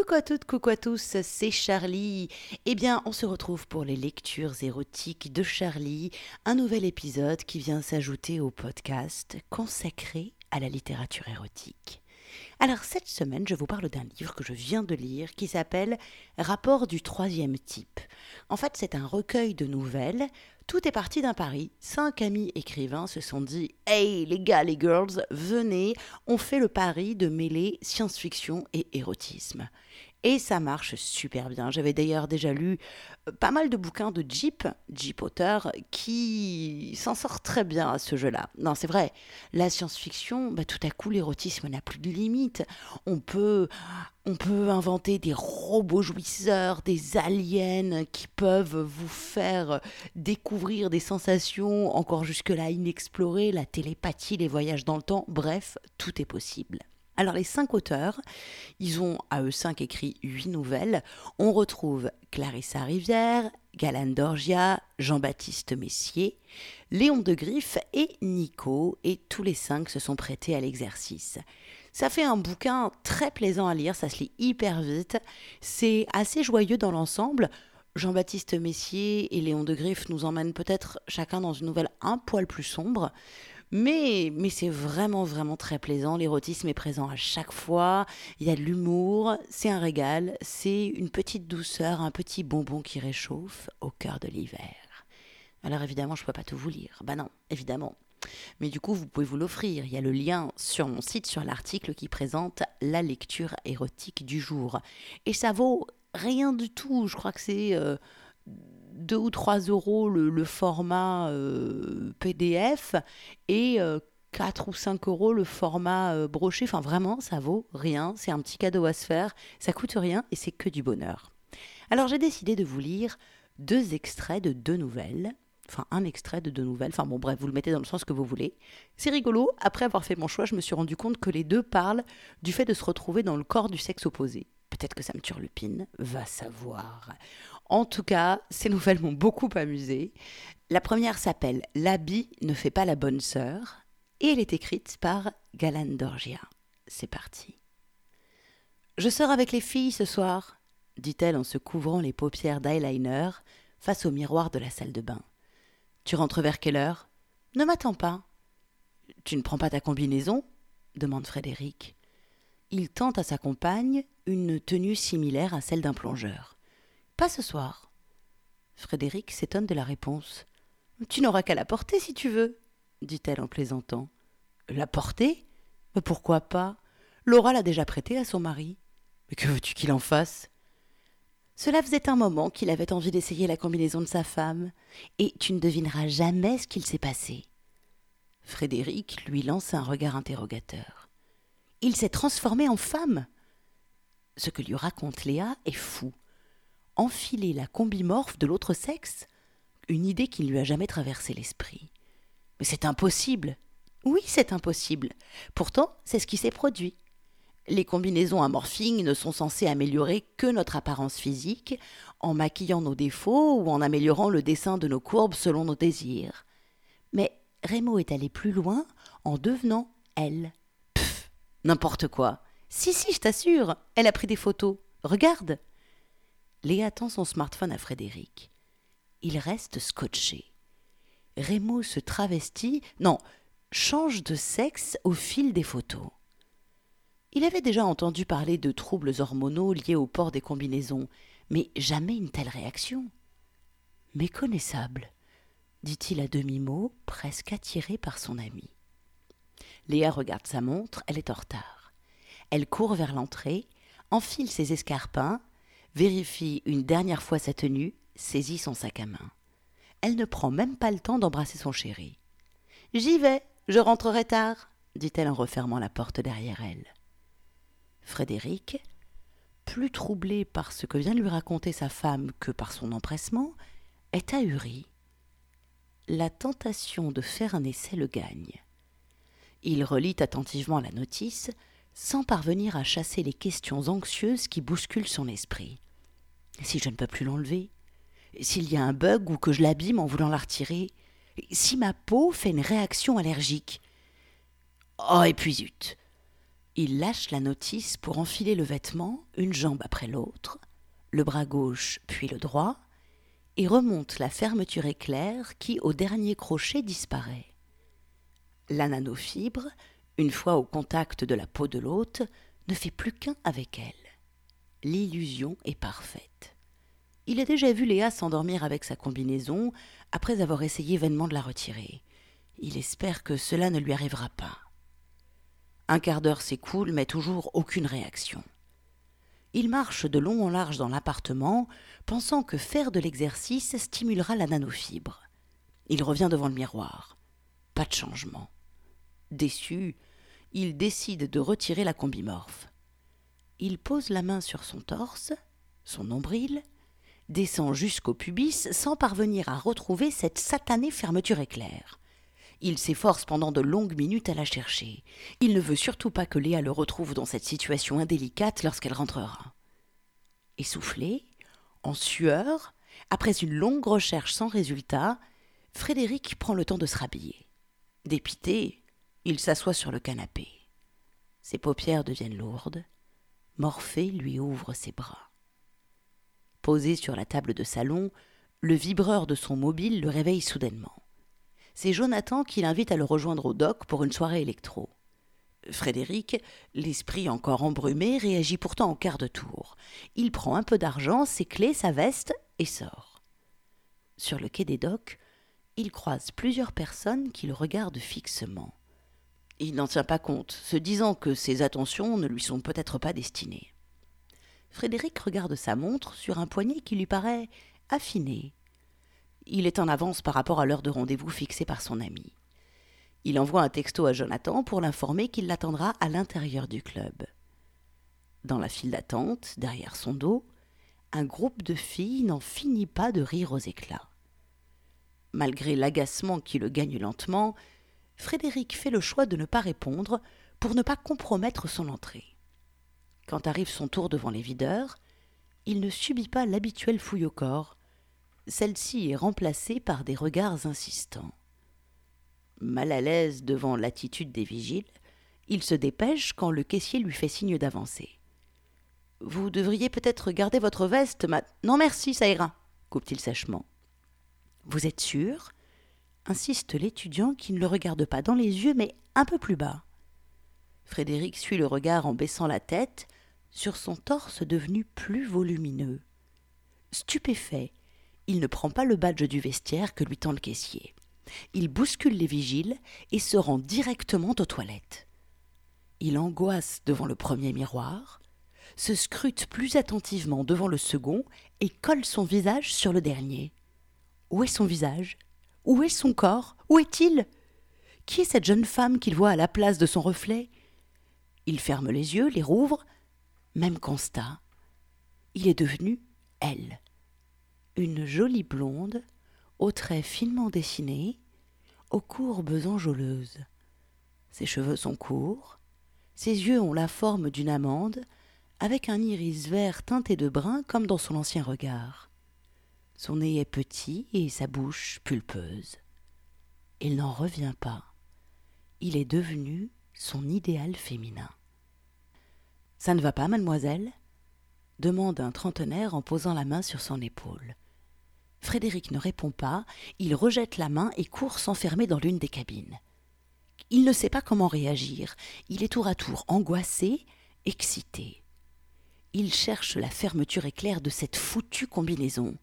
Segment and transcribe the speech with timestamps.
[0.00, 2.28] Coucou à toutes, coucou à tous, c'est Charlie.
[2.64, 6.10] Eh bien, on se retrouve pour les lectures érotiques de Charlie,
[6.46, 12.00] un nouvel épisode qui vient s'ajouter au podcast consacré à la littérature érotique.
[12.60, 15.98] Alors cette semaine, je vous parle d'un livre que je viens de lire qui s'appelle
[16.38, 18.00] Rapport du troisième type.
[18.48, 20.28] En fait, c'est un recueil de nouvelles.
[20.70, 21.72] Tout est parti d'un pari.
[21.80, 25.94] Cinq amis écrivains se sont dit Hey les gars, les girls, venez,
[26.28, 29.68] on fait le pari de mêler science-fiction et érotisme.
[30.22, 31.70] Et ça marche super bien.
[31.70, 32.78] J'avais d'ailleurs déjà lu
[33.26, 37.98] euh, pas mal de bouquins de Jeep, Jeep auteur, qui s'en sort très bien à
[37.98, 38.50] ce jeu-là.
[38.58, 39.12] Non, c'est vrai,
[39.54, 42.64] la science-fiction, bah, tout à coup, l'érotisme n'a plus de limite.
[43.06, 43.68] On peut,
[44.26, 49.80] on peut inventer des robots jouisseurs, des aliens qui peuvent vous faire
[50.16, 56.20] découvrir des sensations encore jusque-là inexplorées, la télépathie, les voyages dans le temps, bref, tout
[56.20, 56.80] est possible.
[57.20, 58.18] Alors les cinq auteurs,
[58.78, 61.02] ils ont à eux cinq écrit huit nouvelles.
[61.38, 66.38] On retrouve Clarissa Rivière, Galan Dorgia, Jean-Baptiste Messier,
[66.90, 71.36] Léon de Griffe et Nico, et tous les cinq se sont prêtés à l'exercice.
[71.92, 75.18] Ça fait un bouquin très plaisant à lire, ça se lit hyper vite,
[75.60, 77.50] c'est assez joyeux dans l'ensemble.
[77.96, 82.46] Jean-Baptiste Messier et Léon de Griffe nous emmènent peut-être chacun dans une nouvelle un poil
[82.46, 83.12] plus sombre.
[83.72, 86.16] Mais, mais c'est vraiment, vraiment très plaisant.
[86.16, 88.06] L'érotisme est présent à chaque fois.
[88.40, 89.36] Il y a de l'humour.
[89.48, 90.36] C'est un régal.
[90.40, 94.74] C'est une petite douceur, un petit bonbon qui réchauffe au cœur de l'hiver.
[95.62, 97.02] Alors évidemment, je ne peux pas tout vous lire.
[97.04, 97.94] Bah non, évidemment.
[98.60, 99.84] Mais du coup, vous pouvez vous l'offrir.
[99.84, 104.26] Il y a le lien sur mon site, sur l'article qui présente la lecture érotique
[104.26, 104.80] du jour.
[105.26, 107.06] Et ça vaut rien du tout.
[107.06, 107.74] Je crois que c'est...
[107.74, 107.96] Euh,
[108.92, 112.94] 2 ou 3 euros le, format euh, PDF
[113.48, 113.78] et
[114.32, 116.64] 4 euh, ou 5 euros le format euh, broché.
[116.64, 118.14] Enfin, vraiment, ça vaut rien.
[118.16, 119.34] C'est un petit cadeau à se faire.
[119.58, 121.32] Ça coûte rien et c'est que du bonheur.
[121.90, 123.18] Alors, j'ai décidé de vous lire
[123.58, 125.32] deux extraits de deux nouvelles.
[125.68, 126.90] Enfin, un extrait de deux nouvelles.
[126.92, 128.56] Enfin, bon, bref, vous le mettez dans le sens que vous voulez.
[128.96, 129.50] C'est rigolo.
[129.60, 132.02] Après avoir fait mon choix, je me suis rendu compte que les deux parlent
[132.42, 134.48] du fait de se retrouver dans le corps du sexe opposé.
[134.70, 137.10] Peut-être que ça me turlupine, va savoir.
[137.70, 140.12] En tout cas, ces nouvelles m'ont beaucoup amusée.
[140.70, 143.84] La première s'appelle L'habit ne fait pas la bonne sœur
[144.18, 146.40] et elle est écrite par Galan Dorgia.
[146.88, 147.60] C'est parti.
[148.98, 150.60] Je sors avec les filles ce soir,
[150.98, 153.30] dit-elle en se couvrant les paupières d'eyeliner
[153.78, 155.22] face au miroir de la salle de bain.
[156.02, 157.08] Tu rentres vers quelle heure
[157.54, 158.24] Ne m'attends pas.
[159.22, 160.44] Tu ne prends pas ta combinaison?
[160.96, 161.94] demande Frédéric.
[162.72, 166.56] Il tente à sa compagne une tenue similaire à celle d'un plongeur.
[167.20, 167.92] Pas ce soir.
[168.76, 170.46] Frédéric s'étonne de la réponse.
[171.10, 172.58] Tu n'auras qu'à la porter si tu veux,
[173.02, 174.08] dit-elle en plaisantant.
[174.70, 175.46] La porter?
[175.94, 176.78] Mais pourquoi pas?
[177.26, 178.78] Laura l'a déjà prêtée à son mari.
[179.28, 180.48] Mais que veux-tu qu'il en fasse?
[181.56, 184.72] Cela faisait un moment qu'il avait envie d'essayer la combinaison de sa femme,
[185.18, 187.44] et tu ne devineras jamais ce qu'il s'est passé.
[188.40, 191.10] Frédéric lui lance un regard interrogateur.
[191.82, 193.26] Il s'est transformé en femme?
[194.38, 196.14] Ce que lui raconte Léa est fou
[196.96, 199.26] enfiler la combimorphe de l'autre sexe
[199.88, 201.90] Une idée qui ne lui a jamais traversé l'esprit.
[202.58, 203.56] Mais c'est impossible.
[204.04, 205.10] Oui, c'est impossible.
[205.54, 206.94] Pourtant, c'est ce qui s'est produit.
[207.68, 211.78] Les combinaisons à ne sont censées améliorer que notre apparence physique,
[212.18, 216.46] en maquillant nos défauts ou en améliorant le dessin de nos courbes selon nos désirs.
[217.12, 218.84] Mais Rémo est allé plus loin
[219.24, 220.52] en devenant elle.
[220.94, 221.30] Pfff,
[221.64, 222.40] n'importe quoi.
[222.68, 224.76] Si, si, je t'assure, elle a pris des photos.
[225.04, 225.58] Regarde.
[226.62, 228.50] Léa tend son smartphone à Frédéric.
[229.22, 230.52] Il reste scotché.
[231.36, 233.18] Rémo se travestit, non,
[233.72, 236.10] change de sexe au fil des photos.
[237.32, 241.08] Il avait déjà entendu parler de troubles hormonaux liés au port des combinaisons,
[241.48, 243.06] mais jamais une telle réaction.
[244.14, 245.12] Méconnaissable,
[245.82, 248.68] dit-il à demi-mot, presque attiré par son ami.
[249.88, 251.92] Léa regarde sa montre, elle est en retard.
[252.50, 253.68] Elle court vers l'entrée,
[254.10, 255.40] enfile ses escarpins,
[255.94, 259.30] vérifie une dernière fois sa tenue, saisit son sac à main.
[260.00, 262.18] Elle ne prend même pas le temps d'embrasser son chéri.
[262.94, 266.86] J'y vais, je rentrerai tard, dit-elle en refermant la porte derrière elle.
[268.02, 268.82] Frédéric,
[269.64, 273.52] plus troublé par ce que vient lui raconter sa femme que par son empressement,
[274.12, 274.86] est ahuri.
[276.08, 278.52] La tentation de faire un essai le gagne.
[279.62, 281.50] Il relit attentivement la notice,
[281.94, 285.80] sans parvenir à chasser les questions anxieuses qui bousculent son esprit.
[286.62, 287.70] Si je ne peux plus l'enlever
[288.40, 290.90] S'il y a un bug ou que je l'abîme en voulant la retirer
[291.50, 293.80] Si ma peau fait une réaction allergique
[295.10, 295.96] Oh, et puis zut
[296.76, 300.58] Il lâche la notice pour enfiler le vêtement, une jambe après l'autre,
[301.10, 302.78] le bras gauche puis le droit,
[303.56, 307.46] et remonte la fermeture éclair qui, au dernier crochet, disparaît.
[308.68, 309.66] La nanofibre,
[310.20, 312.22] une fois au contact de la peau de l'hôte,
[312.68, 313.94] ne fait plus qu'un avec elle.
[314.84, 316.56] L'illusion est parfaite.
[317.26, 319.72] Il a déjà vu Léa s'endormir avec sa combinaison
[320.12, 322.02] après avoir essayé vainement de la retirer.
[322.58, 324.58] Il espère que cela ne lui arrivera pas.
[325.88, 328.42] Un quart d'heure s'écoule, mais toujours aucune réaction.
[329.54, 331.66] Il marche de long en large dans l'appartement,
[332.04, 335.22] pensant que faire de l'exercice stimulera la nanofibre.
[335.88, 337.16] Il revient devant le miroir.
[337.74, 338.50] Pas de changement.
[339.30, 339.96] Déçu,
[340.52, 342.68] il décide de retirer la combimorphe.
[343.58, 345.32] Il pose la main sur son torse,
[345.84, 346.62] son nombril,
[347.28, 352.00] descend jusqu'au pubis sans parvenir à retrouver cette satanée fermeture éclair.
[352.60, 355.02] Il s'efforce pendant de longues minutes à la chercher.
[355.40, 359.54] Il ne veut surtout pas que Léa le retrouve dans cette situation indélicate lorsqu'elle rentrera.
[360.58, 361.24] Essoufflé,
[361.82, 362.74] en sueur,
[363.08, 365.18] après une longue recherche sans résultat,
[365.72, 367.46] Frédéric prend le temps de se rhabiller.
[368.04, 368.79] Dépité,
[369.24, 370.48] il s'assoit sur le canapé.
[371.42, 372.84] Ses paupières deviennent lourdes.
[373.56, 375.30] Morphée lui ouvre ses bras.
[376.62, 378.10] Posé sur la table de salon,
[378.60, 381.00] le vibreur de son mobile le réveille soudainement
[381.74, 384.90] c'est Jonathan qui l'invite à le rejoindre au dock pour une soirée électro.
[385.70, 386.42] Frédéric,
[386.74, 389.76] l'esprit encore embrumé, réagit pourtant en quart de tour.
[390.14, 393.22] Il prend un peu d'argent, ses clés, sa veste et sort.
[394.18, 395.18] Sur le quai des docks,
[395.76, 398.74] il croise plusieurs personnes qui le regardent fixement.
[399.60, 403.12] Il n'en tient pas compte, se disant que ses attentions ne lui sont peut-être pas
[403.12, 403.72] destinées.
[404.70, 407.48] Frédéric regarde sa montre sur un poignet qui lui paraît
[407.88, 408.52] affiné,
[409.46, 412.32] il est en avance par rapport à l'heure de rendez-vous fixée par son ami.
[413.24, 417.26] Il envoie un texto à Jonathan pour l'informer qu'il l'attendra à l'intérieur du club.
[418.44, 420.46] Dans la file d'attente, derrière son dos,
[421.12, 424.08] un groupe de filles n'en finit pas de rire aux éclats.
[425.32, 427.54] Malgré l'agacement qui le gagne lentement,
[428.20, 430.20] Frédéric fait le choix de ne pas répondre
[430.60, 432.36] pour ne pas compromettre son entrée.
[433.26, 434.96] Quand arrive son tour devant les videurs,
[435.64, 437.78] il ne subit pas l'habituelle fouille au corps,
[438.46, 441.32] celle-ci est remplacée par des regards insistants.
[442.60, 444.84] Mal à l'aise devant l'attitude des vigiles,
[445.48, 448.20] il se dépêche quand le caissier lui fait signe d'avancer.
[449.20, 451.42] Vous devriez peut-être garder votre veste, ma.
[451.64, 452.54] Non merci, ça ira,
[452.90, 453.64] coupe-t-il sèchement.
[454.64, 455.52] Vous êtes sûr?
[456.26, 459.84] Insiste l'étudiant qui ne le regarde pas dans les yeux, mais un peu plus bas.
[460.84, 463.06] Frédéric suit le regard en baissant la tête
[463.50, 466.00] sur son torse devenu plus volumineux.
[466.92, 467.72] Stupéfait,
[468.26, 470.94] il ne prend pas le badge du vestiaire que lui tend le caissier.
[471.54, 472.76] Il bouscule les vigiles
[473.12, 475.06] et se rend directement aux toilettes.
[476.00, 478.20] Il angoisse devant le premier miroir,
[478.76, 481.24] se scrute plus attentivement devant le second
[481.60, 483.52] et colle son visage sur le dernier.
[484.30, 485.18] Où est son visage?
[485.64, 486.56] Où est son corps?
[486.68, 487.26] Où est-il?
[488.06, 490.50] Qui est cette jeune femme qu'il voit à la place de son reflet?
[491.46, 492.84] Il ferme les yeux, les rouvre.
[493.54, 494.40] Même constat.
[495.34, 496.00] Il est devenu
[496.40, 496.80] elle
[497.76, 499.02] une jolie blonde,
[499.58, 501.18] aux traits finement dessinés,
[501.90, 503.38] aux courbes enjôleuses.
[504.30, 505.58] Ses cheveux sont courts,
[506.14, 508.00] ses yeux ont la forme d'une amande,
[508.58, 512.09] avec un iris vert teinté de brun comme dans son ancien regard.
[513.02, 515.76] Son nez est petit et sa bouche pulpeuse.
[516.82, 517.82] Il n'en revient pas.
[518.82, 521.30] Il est devenu son idéal féminin.
[522.78, 523.90] Ça ne va pas, mademoiselle?
[524.80, 527.56] demande un trentenaire en posant la main sur son épaule.
[528.42, 529.64] Frédéric ne répond pas,
[529.98, 532.80] il rejette la main et court s'enfermer dans l'une des cabines.
[533.70, 535.16] Il ne sait pas comment réagir,
[535.48, 537.06] il est tour à tour angoissé,
[537.46, 538.22] excité.
[539.14, 542.36] Il cherche la fermeture éclair de cette foutue combinaison.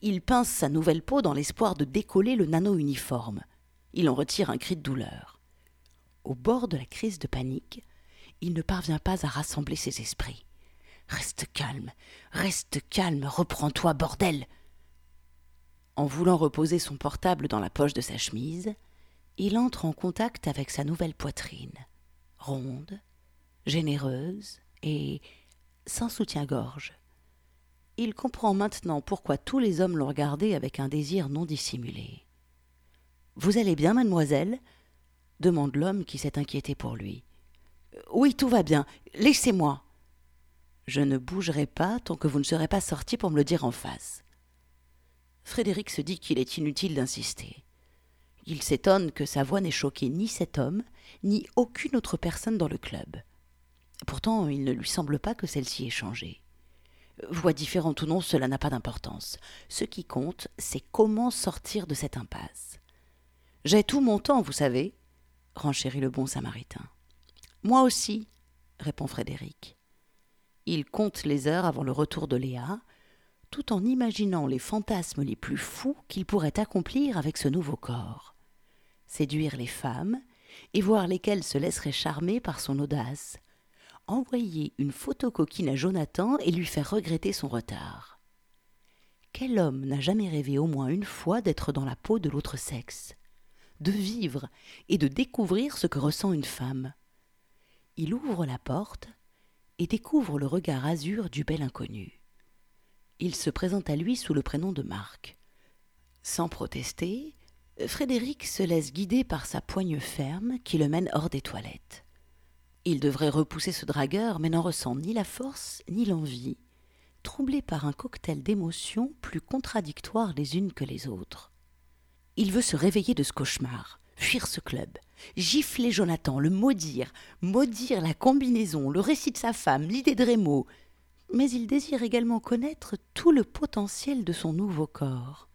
[0.00, 3.42] Il pince sa nouvelle peau dans l'espoir de décoller le nano uniforme.
[3.92, 5.40] Il en retire un cri de douleur.
[6.24, 7.84] Au bord de la crise de panique,
[8.40, 10.44] il ne parvient pas à rassembler ses esprits.
[11.08, 11.90] Reste calme,
[12.32, 14.46] reste calme, reprends-toi, bordel
[15.98, 18.72] en voulant reposer son portable dans la poche de sa chemise,
[19.36, 21.74] il entre en contact avec sa nouvelle poitrine,
[22.38, 23.00] ronde,
[23.66, 25.20] généreuse et
[25.86, 26.92] sans soutien-gorge.
[28.00, 32.24] Il comprend maintenant pourquoi tous les hommes l'ont regardé avec un désir non dissimulé.
[33.34, 34.60] Vous allez bien, mademoiselle?
[35.40, 37.24] demande l'homme qui s'est inquiété pour lui.
[38.12, 38.86] Oui, tout va bien.
[39.14, 39.82] Laissez-moi.
[40.86, 43.64] Je ne bougerai pas tant que vous ne serez pas sorti pour me le dire
[43.64, 44.22] en face.
[45.42, 47.64] Frédéric se dit qu'il est inutile d'insister.
[48.46, 50.84] Il s'étonne que sa voix n'ait choqué ni cet homme,
[51.24, 53.16] ni aucune autre personne dans le club.
[54.06, 56.42] Pourtant, il ne lui semble pas que celle-ci ait changé.
[57.30, 59.38] Voix différente ou non, cela n'a pas d'importance.
[59.68, 62.80] Ce qui compte, c'est comment sortir de cette impasse.
[63.64, 64.94] J'ai tout mon temps, vous savez,
[65.54, 66.84] renchérit le bon samaritain.
[67.62, 68.28] Moi aussi,
[68.78, 69.76] répond Frédéric.
[70.66, 72.80] Il compte les heures avant le retour de Léa,
[73.50, 78.34] tout en imaginant les fantasmes les plus fous qu'il pourrait accomplir avec ce nouveau corps.
[79.06, 80.20] Séduire les femmes,
[80.74, 83.38] et voir lesquelles se laisseraient charmer par son audace,
[84.08, 88.18] envoyer une photo coquine à Jonathan et lui faire regretter son retard.
[89.32, 92.56] Quel homme n'a jamais rêvé au moins une fois d'être dans la peau de l'autre
[92.56, 93.14] sexe,
[93.80, 94.48] de vivre
[94.88, 96.94] et de découvrir ce que ressent une femme?
[97.96, 99.08] Il ouvre la porte
[99.78, 102.20] et découvre le regard azur du bel inconnu.
[103.20, 105.38] Il se présente à lui sous le prénom de Marc.
[106.22, 107.34] Sans protester,
[107.86, 112.04] Frédéric se laisse guider par sa poigne ferme qui le mène hors des toilettes.
[112.90, 116.56] Il devrait repousser ce dragueur, mais n'en ressent ni la force ni l'envie,
[117.22, 121.52] troublé par un cocktail d'émotions plus contradictoires les unes que les autres.
[122.36, 124.88] Il veut se réveiller de ce cauchemar, fuir ce club,
[125.36, 130.66] gifler Jonathan, le maudire, maudire la combinaison, le récit de sa femme, l'idée de Rémo,
[131.34, 135.50] mais il désire également connaître tout le potentiel de son nouveau corps.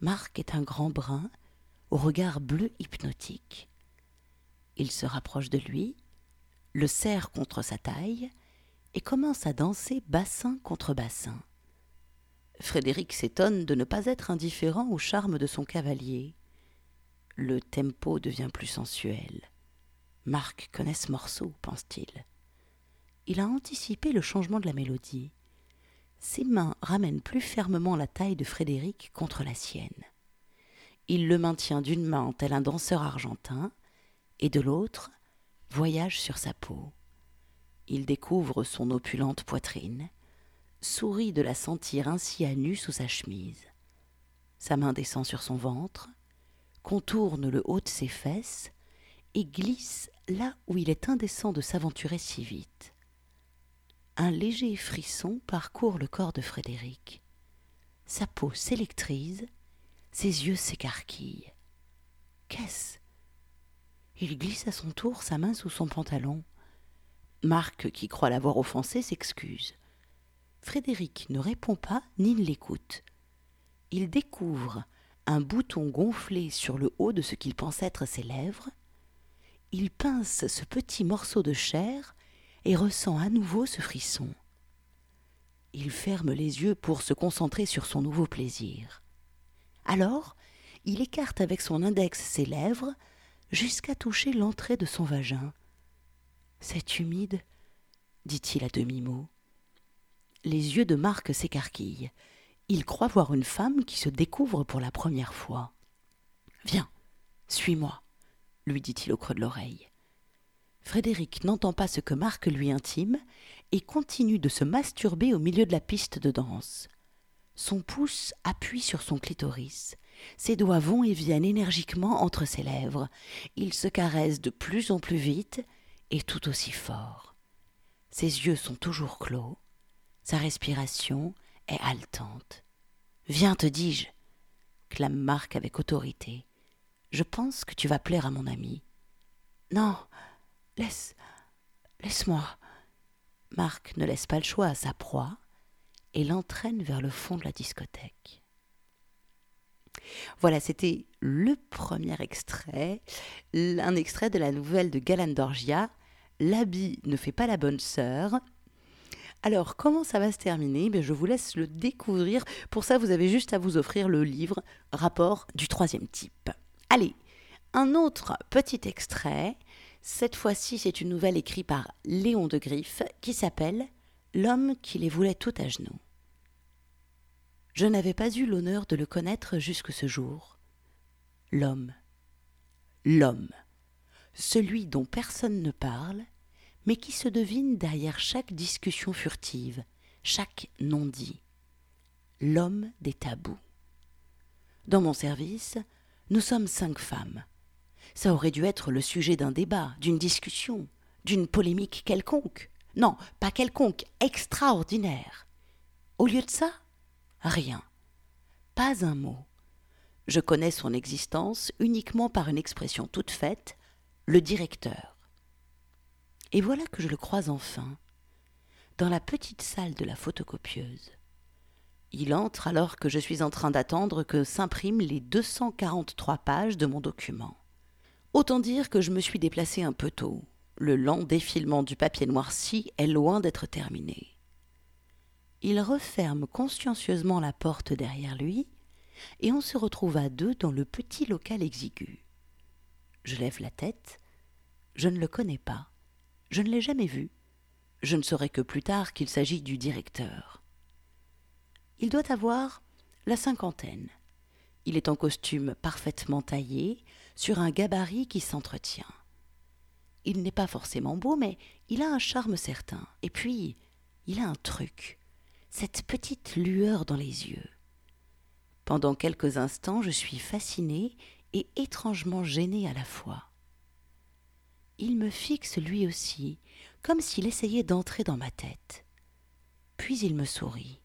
[0.00, 1.28] Marc est un grand brun,
[1.90, 3.68] au regard bleu hypnotique.
[4.76, 5.96] Il se rapproche de lui,
[6.72, 8.30] le serre contre sa taille
[8.94, 11.42] et commence à danser bassin contre bassin.
[12.60, 16.34] Frédéric s'étonne de ne pas être indifférent au charme de son cavalier.
[17.36, 19.48] Le tempo devient plus sensuel.
[20.26, 22.24] Marc connaît ce morceau, pense-t-il.
[23.26, 25.32] Il a anticipé le changement de la mélodie.
[26.18, 30.04] Ses mains ramènent plus fermement la taille de Frédéric contre la sienne.
[31.08, 33.72] Il le maintient d'une main tel un danseur argentin,
[34.38, 35.10] et de l'autre
[35.70, 36.92] voyage sur sa peau.
[37.88, 40.08] Il découvre son opulente poitrine,
[40.80, 43.66] sourit de la sentir ainsi à nu sous sa chemise.
[44.58, 46.08] Sa main descend sur son ventre,
[46.82, 48.72] contourne le haut de ses fesses
[49.34, 52.94] et glisse là où il est indécent de s'aventurer si vite.
[54.16, 57.22] Un léger frisson parcourt le corps de Frédéric.
[58.06, 59.46] Sa peau s'électrise,
[60.12, 61.52] ses yeux s'écarquillent.
[62.48, 62.99] Qu'est-ce
[64.20, 66.44] il glisse à son tour sa main sous son pantalon.
[67.42, 69.74] Marc, qui croit l'avoir offensé, s'excuse.
[70.60, 73.02] Frédéric ne répond pas ni ne l'écoute.
[73.90, 74.84] Il découvre
[75.26, 78.68] un bouton gonflé sur le haut de ce qu'il pense être ses lèvres.
[79.72, 82.14] Il pince ce petit morceau de chair
[82.66, 84.28] et ressent à nouveau ce frisson.
[85.72, 89.02] Il ferme les yeux pour se concentrer sur son nouveau plaisir.
[89.84, 90.36] Alors,
[90.84, 92.94] il écarte avec son index ses lèvres,
[93.50, 95.52] jusqu'à toucher l'entrée de son vagin.
[96.60, 97.40] C'est humide,
[98.26, 99.26] dit-il à demi-mot.
[100.44, 102.10] Les yeux de Marc s'écarquillent.
[102.68, 105.72] Il croit voir une femme qui se découvre pour la première fois.
[106.64, 106.88] Viens,
[107.48, 108.02] suis-moi,
[108.66, 109.88] lui dit-il au creux de l'oreille.
[110.82, 113.18] Frédéric n'entend pas ce que Marc lui intime
[113.72, 116.88] et continue de se masturber au milieu de la piste de danse.
[117.54, 119.96] Son pouce appuie sur son clitoris.
[120.36, 123.08] Ses doigts vont et viennent énergiquement entre ses lèvres.
[123.56, 125.64] Il se caresse de plus en plus vite
[126.10, 127.34] et tout aussi fort.
[128.10, 129.58] Ses yeux sont toujours clos.
[130.24, 131.34] Sa respiration
[131.68, 132.64] est haletante.
[133.28, 134.06] Viens, te dis-je,
[134.88, 136.46] clame Marc avec autorité.
[137.10, 138.82] Je pense que tu vas plaire à mon ami.
[139.72, 139.96] Non,
[140.76, 141.14] laisse,
[142.00, 142.44] laisse-moi.
[143.56, 145.38] Marc ne laisse pas le choix à sa proie
[146.14, 148.39] et l'entraîne vers le fond de la discothèque.
[150.40, 153.02] Voilà, c'était le premier extrait,
[153.54, 155.90] un extrait de la nouvelle de Galandorgia.
[156.40, 158.40] L'habit ne fait pas la bonne sœur.
[159.42, 160.88] Alors, comment ça va se terminer?
[160.88, 162.44] Ben, Je vous laisse le découvrir.
[162.70, 166.50] Pour ça, vous avez juste à vous offrir le livre Rapport du troisième type.
[166.88, 167.14] Allez,
[167.74, 169.56] un autre petit extrait.
[170.00, 173.86] Cette fois-ci, c'est une nouvelle écrite par Léon de Griffe qui s'appelle
[174.32, 175.98] L'homme qui les voulait tout à genoux.
[177.80, 180.58] Je n'avais pas eu l'honneur de le connaître jusque ce jour.
[181.50, 181.94] L'homme.
[183.06, 183.48] L'homme.
[184.34, 186.22] Celui dont personne ne parle,
[186.84, 189.82] mais qui se devine derrière chaque discussion furtive,
[190.22, 191.40] chaque non-dit.
[192.42, 193.56] L'homme des tabous.
[194.86, 195.78] Dans mon service,
[196.28, 197.44] nous sommes cinq femmes.
[198.14, 200.86] Ça aurait dû être le sujet d'un débat, d'une discussion,
[201.24, 202.70] d'une polémique quelconque.
[202.94, 205.46] Non, pas quelconque, extraordinaire.
[206.18, 206.70] Au lieu de ça,
[207.42, 207.82] Rien.
[208.74, 209.38] Pas un mot.
[210.28, 213.78] Je connais son existence uniquement par une expression toute faite,
[214.26, 215.16] le directeur.
[216.52, 217.96] Et voilà que je le croise enfin,
[218.98, 221.12] dans la petite salle de la photocopieuse.
[222.12, 226.86] Il entre alors que je suis en train d'attendre que s'impriment les 243 pages de
[226.86, 227.56] mon document.
[228.34, 230.44] Autant dire que je me suis déplacé un peu tôt.
[230.76, 234.36] Le lent défilement du papier noirci est loin d'être terminé.
[235.62, 238.66] Il referme consciencieusement la porte derrière lui,
[239.40, 242.24] et on se retrouve à deux dans le petit local exigu.
[243.24, 244.18] Je lève la tête.
[244.94, 245.90] Je ne le connais pas.
[246.50, 247.30] Je ne l'ai jamais vu.
[248.02, 250.62] Je ne saurai que plus tard qu'il s'agit du directeur.
[251.98, 252.82] Il doit avoir
[253.26, 254.08] la cinquantaine.
[254.86, 257.04] Il est en costume parfaitement taillé,
[257.36, 259.04] sur un gabarit qui s'entretient.
[260.24, 263.06] Il n'est pas forcément beau, mais il a un charme certain.
[263.22, 263.76] Et puis,
[264.26, 265.19] il a un truc,
[265.70, 267.68] cette petite lueur dans les yeux.
[268.84, 271.16] Pendant quelques instants, je suis fascinée
[271.52, 273.44] et étrangement gênée à la fois.
[274.98, 276.58] Il me fixe lui aussi,
[277.02, 279.04] comme s'il essayait d'entrer dans ma tête.
[279.96, 281.00] Puis il me sourit.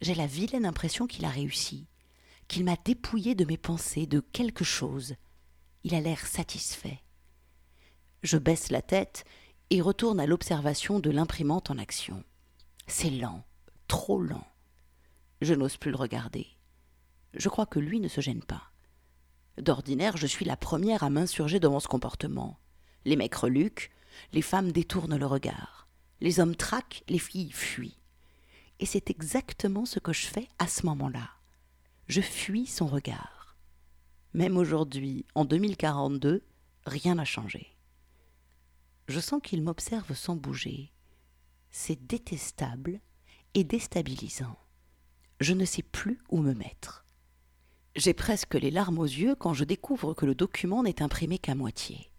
[0.00, 1.86] J'ai la vilaine impression qu'il a réussi,
[2.48, 5.14] qu'il m'a dépouillé de mes pensées, de quelque chose.
[5.84, 7.02] Il a l'air satisfait.
[8.22, 9.24] Je baisse la tête
[9.70, 12.24] et retourne à l'observation de l'imprimante en action.
[12.86, 13.44] C'est lent,
[13.88, 14.46] trop lent.
[15.40, 16.46] Je n'ose plus le regarder.
[17.34, 18.70] Je crois que lui ne se gêne pas.
[19.58, 22.58] D'ordinaire, je suis la première à m'insurger devant ce comportement.
[23.04, 23.90] Les mecs reluquent,
[24.32, 25.88] les femmes détournent le regard.
[26.20, 27.98] Les hommes traquent, les filles fuient.
[28.80, 31.30] Et c'est exactement ce que je fais à ce moment-là.
[32.06, 33.56] Je fuis son regard.
[34.34, 36.44] Même aujourd'hui, en 2042,
[36.86, 37.76] rien n'a changé.
[39.08, 40.92] Je sens qu'il m'observe sans bouger.
[41.70, 43.00] C'est détestable
[43.54, 44.56] et déstabilisant.
[45.40, 47.04] Je ne sais plus où me mettre.
[47.96, 51.54] J'ai presque les larmes aux yeux quand je découvre que le document n'est imprimé qu'à
[51.54, 52.10] moitié.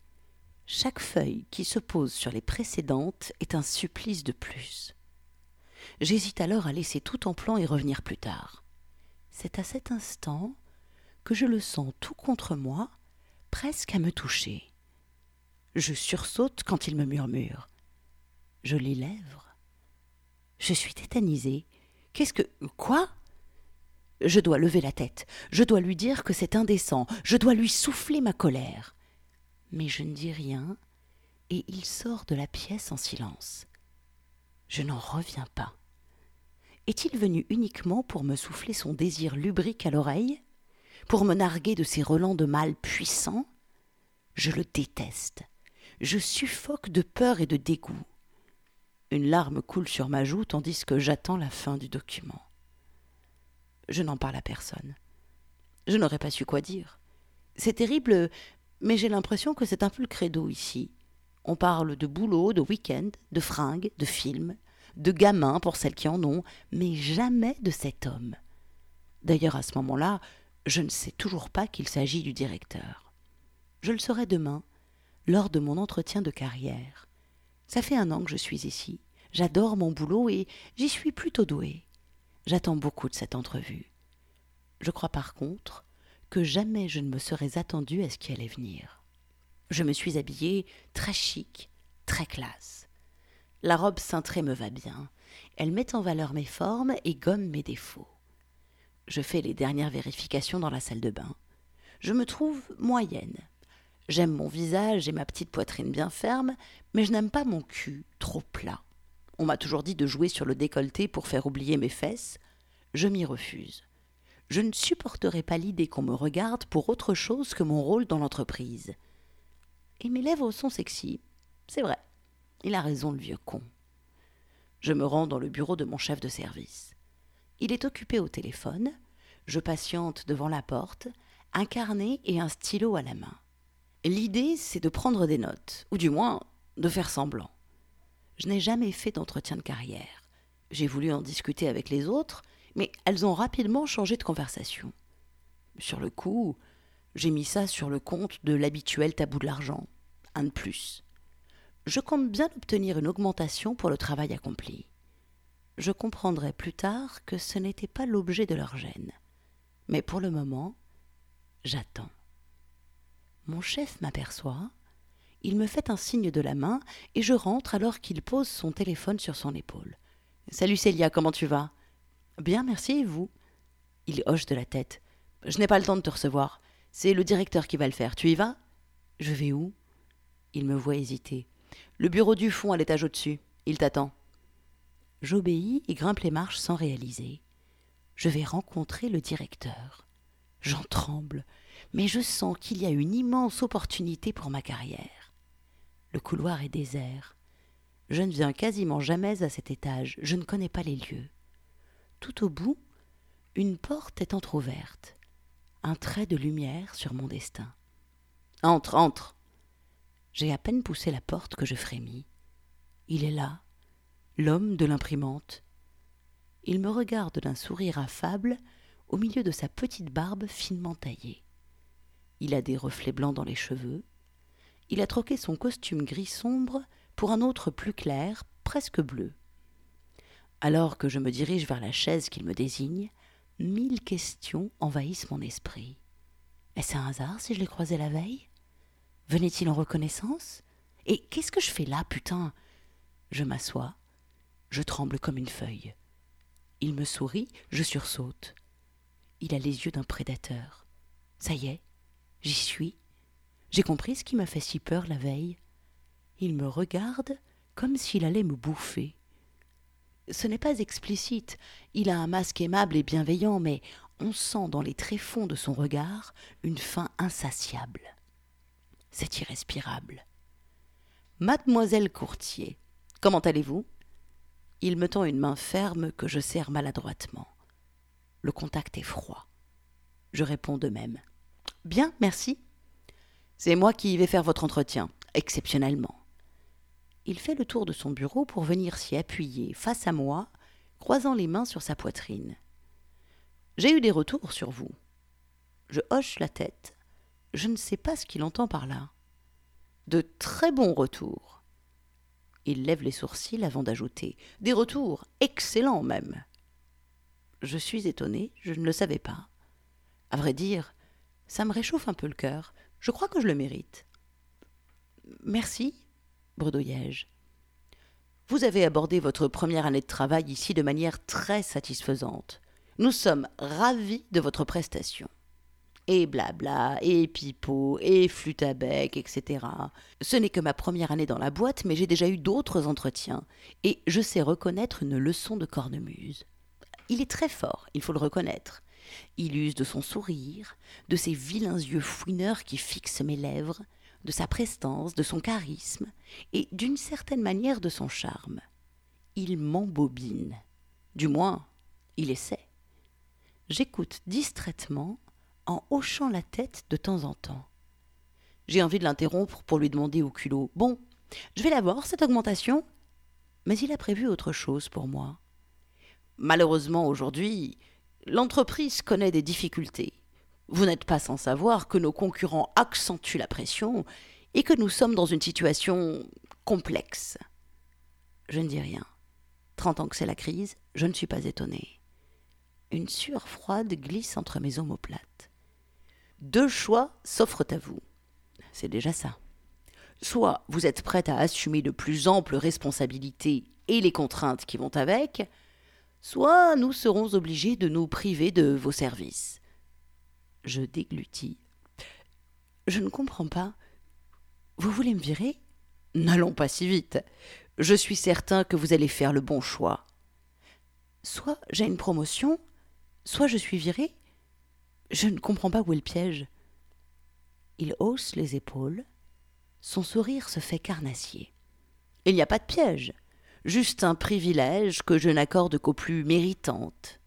[0.66, 4.96] Chaque feuille qui se pose sur les précédentes est un supplice de plus.
[6.02, 8.64] J'hésite alors à laisser tout en plan et revenir plus tard.
[9.32, 10.56] C'est à cet instant
[11.24, 12.92] que je le sens tout contre moi,
[13.52, 14.64] presque à me toucher.
[15.76, 17.70] Je sursaute quand il me murmure.
[18.64, 19.49] Je les lèvres.
[20.60, 21.66] Je suis tétanisée.
[22.14, 22.44] Qu'est-ce que.
[22.78, 23.10] Quoi?
[24.22, 25.26] Je dois lever la tête.
[25.52, 27.08] Je dois lui dire que c'est indécent.
[27.24, 28.96] Je dois lui souffler ma colère.
[29.72, 30.78] Mais je ne dis rien,
[31.50, 33.66] et il sort de la pièce en silence.
[34.68, 35.74] Je n'en reviens pas.
[36.88, 40.42] Est-il venu uniquement pour me souffler son désir lubrique à l'oreille?
[41.08, 43.46] Pour me narguer de ses relents de mal puissants?
[44.34, 45.44] Je le déteste.
[46.02, 48.04] Je suffoque de peur et de dégoût.
[49.12, 52.44] Une larme coule sur ma joue tandis que j'attends la fin du document.
[53.88, 54.96] Je n'en parle à personne.
[55.88, 57.00] Je n'aurais pas su quoi dire.
[57.56, 58.30] C'est terrible,
[58.82, 60.92] mais j'ai l'impression que c'est un peu le credo ici.
[61.44, 64.56] On parle de boulot, de week-end, de fringues, de films,
[64.96, 68.36] de gamins pour celles qui en ont, mais jamais de cet homme.
[69.24, 70.22] D'ailleurs, à ce moment-là,
[70.68, 73.12] je ne sais toujours pas qu'il s'agit du directeur.
[73.82, 74.62] Je le saurai demain,
[75.26, 77.09] lors de mon entretien de carrière.
[77.70, 79.00] Ça fait un an que je suis ici.
[79.32, 81.86] J'adore mon boulot et j'y suis plutôt douée.
[82.48, 83.92] J'attends beaucoup de cette entrevue.
[84.82, 85.86] Je crois par contre
[86.32, 89.04] que jamais je ne me serais attendue à ce qui allait venir.
[89.70, 91.70] Je me suis habillée très chic,
[92.08, 92.88] très classe.
[93.62, 95.08] La robe cintrée me va bien.
[95.56, 98.08] Elle met en valeur mes formes et gomme mes défauts.
[99.08, 101.36] Je fais les dernières vérifications dans la salle de bain.
[102.00, 103.38] Je me trouve moyenne,
[104.10, 106.56] J'aime mon visage et ma petite poitrine bien ferme,
[106.96, 108.82] mais je n'aime pas mon cul trop plat.
[109.38, 112.40] On m'a toujours dit de jouer sur le décolleté pour faire oublier mes fesses.
[112.96, 113.84] Je m'y refuse.
[114.50, 118.18] Je ne supporterai pas l'idée qu'on me regarde pour autre chose que mon rôle dans
[118.18, 118.96] l'entreprise.
[120.02, 121.22] Et mes lèvres sont sexy.
[121.68, 122.00] C'est vrai.
[122.64, 123.62] Il a raison, le vieux con.
[124.80, 126.96] Je me rends dans le bureau de mon chef de service.
[127.60, 128.92] Il est occupé au téléphone.
[129.46, 131.08] Je patiente devant la porte,
[131.54, 133.38] un carnet et un stylo à la main.
[134.06, 136.40] L'idée, c'est de prendre des notes, ou du moins
[136.78, 137.52] de faire semblant.
[138.38, 140.22] Je n'ai jamais fait d'entretien de carrière.
[140.72, 142.42] J'ai voulu en discuter avec les autres,
[142.76, 144.94] mais elles ont rapidement changé de conversation.
[145.80, 146.58] Sur le coup,
[147.16, 149.88] j'ai mis ça sur le compte de l'habituel tabou de l'argent,
[150.36, 151.04] un de plus.
[151.86, 154.88] Je compte bien obtenir une augmentation pour le travail accompli.
[155.78, 159.12] Je comprendrai plus tard que ce n'était pas l'objet de leur gêne.
[159.90, 160.76] Mais pour le moment,
[161.66, 162.10] j'attends.
[163.50, 164.70] Mon chef m'aperçoit,
[165.42, 166.80] il me fait un signe de la main
[167.16, 169.98] et je rentre alors qu'il pose son téléphone sur son épaule.
[170.52, 171.72] Salut Célia, comment tu vas?
[172.38, 173.28] Bien, merci, et vous?
[174.06, 175.02] Il hoche de la tête.
[175.48, 176.62] Je n'ai pas le temps de te recevoir.
[176.92, 178.16] C'est le directeur qui va le faire.
[178.16, 178.56] Tu y vas?
[179.20, 179.74] Je vais où?
[180.54, 181.48] Il me voit hésiter.
[181.98, 183.40] Le bureau du fond à l'étage au-dessus.
[183.66, 184.12] Il t'attend.
[185.24, 187.42] J'obéis et grimpe les marches sans réaliser.
[188.14, 190.06] Je vais rencontrer le directeur.
[190.62, 191.46] J'en tremble,
[191.94, 195.34] mais je sens qu'il y a une immense opportunité pour ma carrière.
[196.14, 197.36] Le couloir est désert.
[198.10, 201.30] Je ne viens quasiment jamais à cet étage, je ne connais pas les lieux.
[202.20, 202.78] Tout au bout,
[203.56, 205.16] une porte est entr'ouverte,
[205.84, 207.74] un trait de lumière sur mon destin.
[208.64, 209.36] Entre, entre.
[210.34, 212.26] J'ai à peine poussé la porte que je frémis.
[213.08, 213.62] Il est là,
[214.38, 215.64] l'homme de l'imprimante.
[216.64, 218.58] Il me regarde d'un sourire affable
[219.10, 221.44] au milieu de sa petite barbe finement taillée.
[222.40, 224.04] Il a des reflets blancs dans les cheveux.
[224.90, 226.84] Il a troqué son costume gris sombre
[227.16, 229.34] pour un autre plus clair, presque bleu.
[230.62, 233.10] Alors que je me dirige vers la chaise qu'il me désigne,
[233.60, 235.98] mille questions envahissent mon esprit.
[236.76, 238.48] Est-ce un hasard si je l'ai croisé la veille?
[239.28, 240.64] Venait-il en reconnaissance?
[241.06, 242.54] Et qu'est-ce que je fais là, putain?
[243.32, 243.96] Je m'assois,
[244.70, 245.94] je tremble comme une feuille.
[246.82, 248.56] Il me sourit, je sursaute.
[249.42, 250.86] Il a les yeux d'un prédateur.
[251.40, 251.82] Ça y est,
[252.42, 252.98] j'y suis.
[253.72, 255.58] J'ai compris ce qui m'a fait si peur la veille.
[256.40, 257.38] Il me regarde
[257.76, 259.16] comme s'il allait me bouffer.
[260.30, 261.58] Ce n'est pas explicite,
[261.94, 263.82] il a un masque aimable et bienveillant, mais
[264.20, 268.02] on sent dans les tréfonds de son regard une faim insatiable.
[269.12, 270.26] C'est irrespirable.
[271.40, 272.78] Mademoiselle Courtier,
[273.22, 273.86] comment allez-vous?
[274.82, 277.48] Il me tend une main ferme que je serre maladroitement.
[278.42, 279.48] Le contact est froid.
[280.34, 281.20] Je réponds de même.
[281.86, 282.60] Bien, merci.
[283.58, 286.24] C'est moi qui vais faire votre entretien, exceptionnellement.
[287.26, 290.50] Il fait le tour de son bureau pour venir s'y appuyer face à moi,
[291.00, 292.56] croisant les mains sur sa poitrine.
[293.78, 294.92] J'ai eu des retours sur vous.
[295.90, 296.96] Je hoche la tête.
[297.54, 299.10] Je ne sais pas ce qu'il entend par là.
[300.08, 301.64] De très bons retours.
[302.66, 306.44] Il lève les sourcils avant d'ajouter Des retours, excellents même.
[307.62, 309.50] Je suis étonné, je ne le savais pas.
[310.32, 310.94] À vrai dire,
[311.48, 312.74] ça me réchauffe un peu le cœur.
[313.00, 314.06] Je crois que je le mérite.
[315.44, 315.96] Merci,
[316.58, 317.26] bredouillai-je.
[318.48, 322.62] Vous avez abordé votre première année de travail ici de manière très satisfaisante.
[322.98, 325.30] Nous sommes ravis de votre prestation
[326.10, 329.64] et blabla, et pipeau, et flûte à bec, etc.
[330.22, 333.44] Ce n'est que ma première année dans la boîte, mais j'ai déjà eu d'autres entretiens,
[333.84, 336.46] et je sais reconnaître une leçon de cornemuse.
[337.10, 338.84] Il est très fort, il faut le reconnaître.
[339.38, 340.78] Il use de son sourire,
[341.10, 343.82] de ses vilains yeux fouineurs qui fixent mes lèvres,
[344.24, 346.12] de sa prestance, de son charisme,
[346.54, 348.62] et d'une certaine manière de son charme.
[349.36, 350.56] Il m'embobine.
[351.16, 351.66] Du moins,
[352.18, 352.68] il essaie.
[353.70, 355.20] J'écoute distraitement
[355.66, 357.66] en hochant la tête de temps en temps.
[358.68, 361.00] J'ai envie de l'interrompre pour lui demander au culot Bon,
[361.56, 362.86] je vais la voir, cette augmentation?
[363.66, 365.40] Mais il a prévu autre chose pour moi.
[366.40, 367.78] Malheureusement, aujourd'hui,
[368.26, 370.14] l'entreprise connaît des difficultés.
[370.70, 374.06] Vous n'êtes pas sans savoir que nos concurrents accentuent la pression
[374.54, 376.26] et que nous sommes dans une situation
[376.64, 377.38] complexe.
[378.48, 379.04] Je ne dis rien.
[379.76, 382.00] Trente ans que c'est la crise, je ne suis pas étonné.
[382.92, 385.52] Une sueur froide glisse entre mes omoplates.
[386.40, 388.00] Deux choix s'offrent à vous.
[388.72, 389.38] C'est déjà ça.
[390.22, 394.96] Soit vous êtes prête à assumer de plus amples responsabilités et les contraintes qui vont
[394.96, 395.50] avec,
[396.22, 399.62] soit nous serons obligés de nous priver de vos services.
[400.64, 401.58] Je déglutis.
[402.88, 403.76] Je ne comprends pas.
[404.78, 405.58] Vous voulez me virer?
[406.16, 407.20] N'allons pas si vite.
[407.78, 410.06] Je suis certain que vous allez faire le bon choix.
[411.24, 412.60] Soit j'ai une promotion,
[413.26, 414.14] soit je suis viré,
[415.12, 416.48] je ne comprends pas où est le piège.
[417.78, 419.06] Il hausse les épaules.
[419.82, 421.54] Son sourire se fait carnassier.
[422.26, 423.14] Il n'y a pas de piège,
[423.66, 427.20] juste un privilège que je n'accorde qu'aux plus méritantes.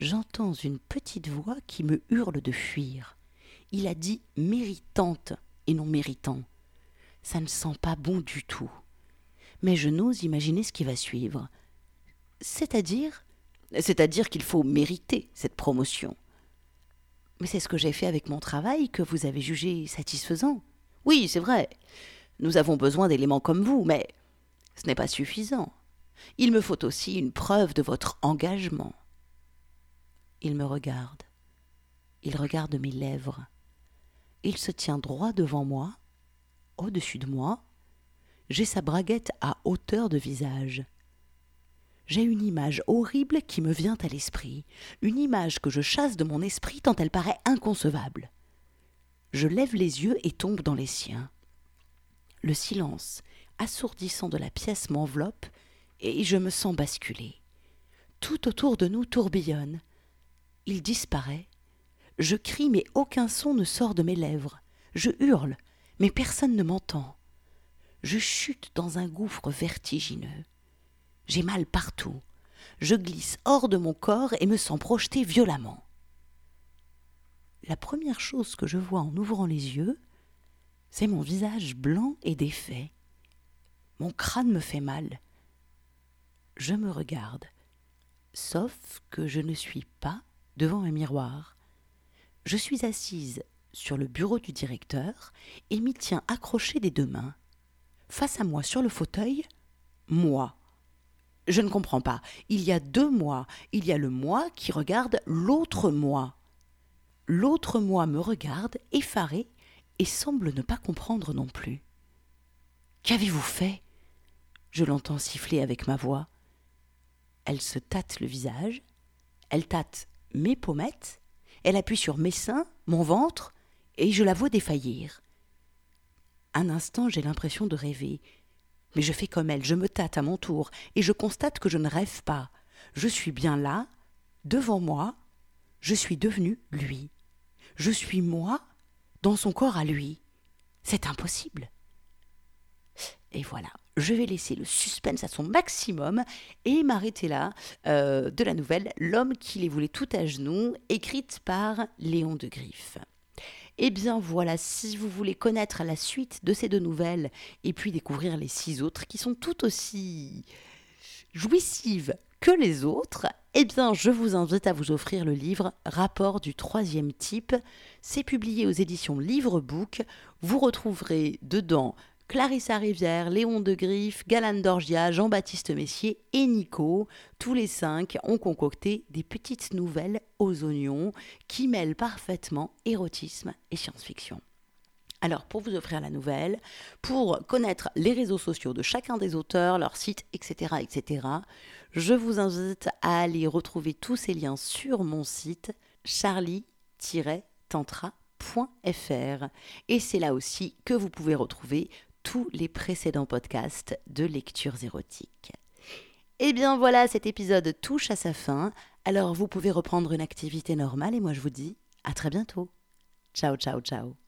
[0.00, 3.16] J'entends une petite voix qui me hurle de fuir.
[3.72, 5.32] Il a dit méritante
[5.66, 6.42] et non méritant.
[7.22, 8.70] Ça ne sent pas bon du tout.
[9.62, 11.48] Mais je n'ose imaginer ce qui va suivre.
[12.40, 13.24] C'est-à-dire?
[13.80, 16.16] C'est-à-dire qu'il faut mériter cette promotion.
[17.40, 20.62] Mais c'est ce que j'ai fait avec mon travail que vous avez jugé satisfaisant.
[21.04, 21.68] Oui, c'est vrai.
[22.38, 24.06] Nous avons besoin d'éléments comme vous, mais
[24.76, 25.72] ce n'est pas suffisant.
[26.38, 28.94] Il me faut aussi une preuve de votre engagement.
[30.42, 31.22] Il me regarde.
[32.22, 33.46] Il regarde mes lèvres.
[34.42, 35.96] Il se tient droit devant moi,
[36.76, 37.64] au-dessus de moi.
[38.48, 40.84] J'ai sa braguette à hauteur de visage
[42.06, 44.64] j'ai une image horrible qui me vient à l'esprit,
[45.02, 48.30] une image que je chasse de mon esprit tant elle paraît inconcevable.
[49.32, 51.30] Je lève les yeux et tombe dans les siens.
[52.42, 53.22] le silence
[53.58, 55.46] assourdissant de la pièce m'enveloppe
[56.00, 57.36] et je me sens basculer.
[58.20, 59.80] Tout autour de nous tourbillonne.
[60.66, 61.46] Il disparaît.
[62.18, 64.60] Je crie mais aucun son ne sort de mes lèvres.
[64.94, 65.56] Je hurle
[65.98, 67.16] mais personne ne m'entend.
[68.02, 70.44] Je chute dans un gouffre vertigineux.
[71.26, 72.20] J'ai mal partout.
[72.78, 75.84] Je glisse hors de mon corps et me sens projeter violemment.
[77.68, 79.98] La première chose que je vois en ouvrant les yeux,
[80.90, 82.92] c'est mon visage blanc et défait.
[83.98, 85.20] Mon crâne me fait mal.
[86.56, 87.44] Je me regarde,
[88.34, 90.22] sauf que je ne suis pas
[90.56, 91.56] devant un miroir.
[92.44, 95.32] Je suis assise sur le bureau du directeur
[95.70, 97.34] et m'y tiens accroché des deux mains.
[98.08, 99.44] Face à moi sur le fauteuil,
[100.08, 100.56] moi.
[101.48, 102.20] Je ne comprends pas.
[102.48, 103.46] Il y a deux moi.
[103.72, 106.36] Il y a le moi qui regarde l'autre moi.
[107.26, 109.48] L'autre moi me regarde, effaré,
[109.98, 111.82] et semble ne pas comprendre non plus.
[113.02, 113.82] Qu'avez-vous fait?
[114.70, 116.28] Je l'entends siffler avec ma voix.
[117.44, 118.82] Elle se tâte le visage,
[119.50, 121.20] elle tâte mes pommettes,
[121.64, 123.54] elle appuie sur mes seins, mon ventre,
[123.96, 125.22] et je la vois défaillir.
[126.54, 128.20] Un instant, j'ai l'impression de rêver.
[128.94, 131.68] Mais je fais comme elle, je me tâte à mon tour, et je constate que
[131.68, 132.50] je ne rêve pas.
[132.94, 133.88] Je suis bien là,
[134.44, 135.16] devant moi,
[135.80, 137.10] je suis devenu lui.
[137.76, 138.60] Je suis moi
[139.22, 140.22] dans son corps à lui.
[140.82, 141.70] C'est impossible.
[143.32, 146.22] Et voilà, je vais laisser le suspense à son maximum
[146.64, 147.52] et m'arrêter là
[147.86, 152.46] euh, de la nouvelle L'homme qui les voulait tout à genoux, écrite par Léon de
[152.46, 152.98] Griffe.
[153.78, 157.30] Eh bien voilà, si vous voulez connaître la suite de ces deux nouvelles
[157.64, 160.44] et puis découvrir les six autres qui sont tout aussi
[161.34, 166.40] jouissives que les autres, eh bien je vous invite à vous offrir le livre Rapport
[166.40, 167.54] du troisième type.
[168.00, 170.02] C'est publié aux éditions Livre Book.
[170.42, 171.96] Vous retrouverez dedans
[172.28, 177.06] Clarissa Rivière, Léon de Griffe, Galane Dorgia, Jean-Baptiste Messier et Nico,
[177.38, 181.12] tous les cinq ont concocté des petites nouvelles aux oignons
[181.46, 184.40] qui mêlent parfaitement érotisme et science-fiction.
[185.20, 186.58] Alors, pour vous offrir la nouvelle,
[187.00, 191.28] pour connaître les réseaux sociaux de chacun des auteurs, leur site, etc., etc.,
[191.92, 195.70] je vous invite à aller retrouver tous ces liens sur mon site
[196.04, 198.10] charlie-tantra.fr.
[199.88, 201.88] Et c'est là aussi que vous pouvez retrouver
[202.26, 205.52] tous les précédents podcasts de lectures érotiques.
[206.40, 208.72] Et eh bien voilà, cet épisode touche à sa fin,
[209.04, 212.68] alors vous pouvez reprendre une activité normale et moi je vous dis à très bientôt.
[213.32, 214.25] Ciao, ciao, ciao.